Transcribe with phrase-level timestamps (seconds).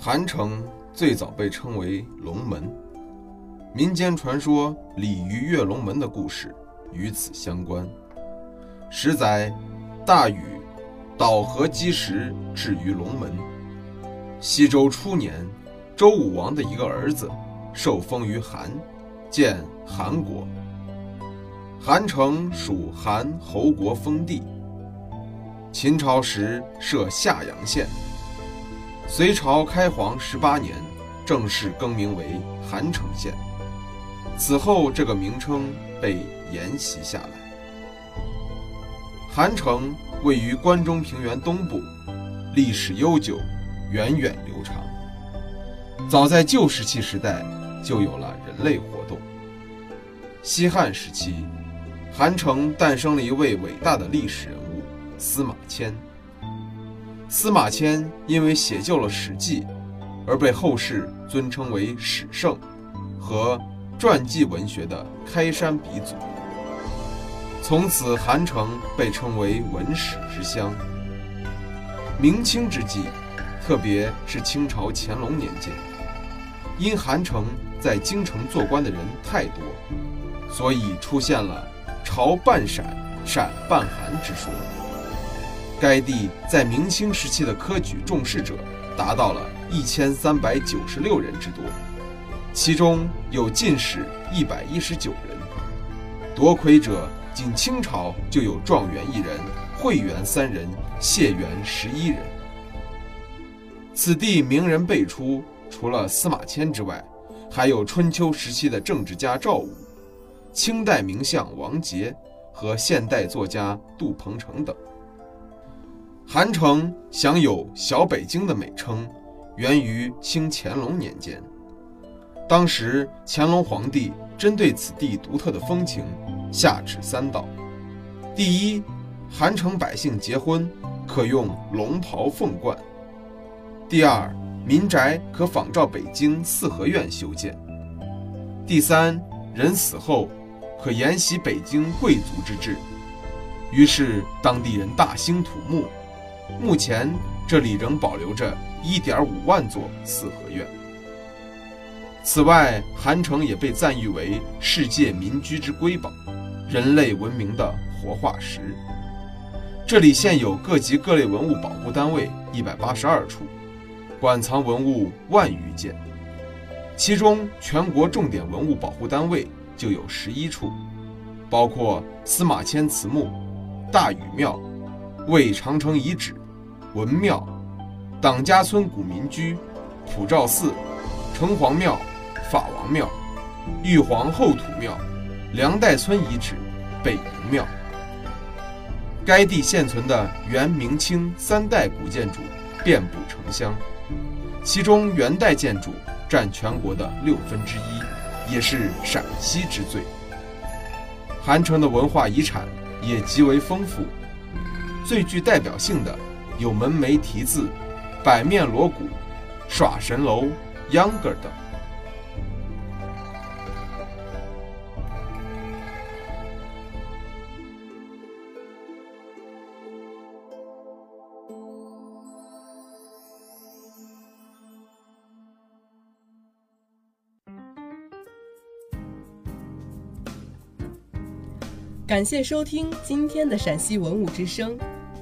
[0.00, 0.62] 韩城
[0.94, 2.62] 最早被称为龙门，
[3.74, 6.54] 民间传说鲤鱼跃龙门的故事
[6.92, 7.86] 与此相关。
[8.90, 9.52] 十载，
[10.06, 10.40] 大禹
[11.18, 13.36] 导河积石，至于龙门。
[14.40, 15.44] 西周初年，
[15.96, 17.28] 周武王的一个儿子
[17.74, 18.70] 受封于韩，
[19.28, 20.46] 建韩国。
[21.80, 24.44] 韩城属韩侯国封地。
[25.72, 27.88] 秦朝时设夏阳县。
[29.10, 30.76] 隋朝开皇十八年，
[31.24, 32.38] 正式更名为
[32.70, 33.32] 韩城县。
[34.36, 36.18] 此后，这个名称被
[36.52, 37.30] 沿袭下来。
[39.32, 41.80] 韩城位于关中平原东部，
[42.54, 43.38] 历史悠久，
[43.90, 44.76] 源远流长。
[46.08, 47.42] 早在旧石器时代，
[47.82, 49.18] 就有了人类活动。
[50.42, 51.46] 西汉时期，
[52.12, 54.82] 韩城诞生了一位伟大的历史人物——
[55.16, 55.94] 司马迁。
[57.30, 59.60] 司马迁因为写就了《史记》，
[60.26, 62.58] 而被后世尊称为史圣
[63.20, 63.60] 和
[63.98, 66.14] 传记文学的开山鼻祖。
[67.62, 70.72] 从此，韩城被称为文史之乡。
[72.18, 73.02] 明清之际，
[73.62, 75.70] 特别是清朝乾隆年间，
[76.78, 77.44] 因韩城
[77.78, 79.62] 在京城做官的人太多，
[80.50, 81.62] 所以出现了
[82.02, 84.50] “朝半陕，陕半韩”之说。
[85.80, 88.54] 该地在明清时期的科举中试者
[88.96, 91.64] 达到了一千三百九十六人之多，
[92.52, 95.38] 其中有进士一百一十九人，
[96.34, 99.38] 夺魁者仅清朝就有状元一人、
[99.76, 100.68] 会员三人、
[100.98, 102.18] 解元十一人。
[103.94, 107.04] 此地名人辈出，除了司马迁之外，
[107.50, 109.70] 还有春秋时期的政治家赵武、
[110.52, 112.14] 清代名相王杰
[112.52, 114.74] 和现代作家杜鹏程等。
[116.30, 119.08] 韩城享有“小北京”的美称，
[119.56, 121.42] 源于清乾隆年间。
[122.46, 126.04] 当时乾隆皇帝针对此地独特的风情，
[126.52, 127.48] 下旨三道：
[128.36, 128.82] 第一，
[129.30, 130.70] 韩城百姓结婚
[131.06, 132.76] 可用龙袍凤冠；
[133.88, 134.30] 第二，
[134.66, 137.54] 民宅可仿照北京四合院修建；
[138.66, 139.18] 第三，
[139.54, 140.28] 人死后
[140.78, 142.76] 可沿袭北京贵族之制。
[143.72, 145.86] 于是当地人大兴土木。
[146.60, 147.12] 目前
[147.46, 150.66] 这里仍保留着1.5万座四合院。
[152.24, 156.12] 此外，韩城也被赞誉为世界民居之瑰宝，
[156.68, 158.60] 人类文明的活化石。
[159.86, 163.44] 这里现有各级各类文物保护单位182处，
[164.20, 165.96] 馆藏文物万余件，
[166.96, 170.70] 其中全国重点文物保护单位就有11处，
[171.48, 173.30] 包括司马迁祠墓、
[173.90, 174.60] 大禹庙。
[175.26, 176.34] 魏长城遗址、
[176.98, 177.46] 文庙、
[178.20, 179.56] 党家村古民居、
[180.04, 180.72] 普照寺、
[181.32, 181.96] 城隍庙、
[182.50, 183.08] 法王庙、
[183.84, 184.98] 玉皇后土庙、
[185.52, 186.56] 梁代村遗址、
[187.04, 187.20] 北营
[187.52, 187.64] 庙。
[189.24, 192.40] 该地现存的元、明清三代古建筑
[192.82, 193.72] 遍布城乡，
[194.64, 195.92] 其中元代建筑
[196.28, 200.02] 占全国的六分之一，也是陕西之最。
[201.44, 202.66] 韩城的文化遗产
[203.00, 204.02] 也极为丰富。
[205.06, 206.18] 最具代表性的
[206.58, 207.68] 有门楣题字、
[208.24, 209.04] 百面锣鼓、
[209.68, 210.46] 耍神楼、
[210.90, 211.52] 秧歌等。
[232.04, 234.76] 感谢收听今天的陕西文物之声。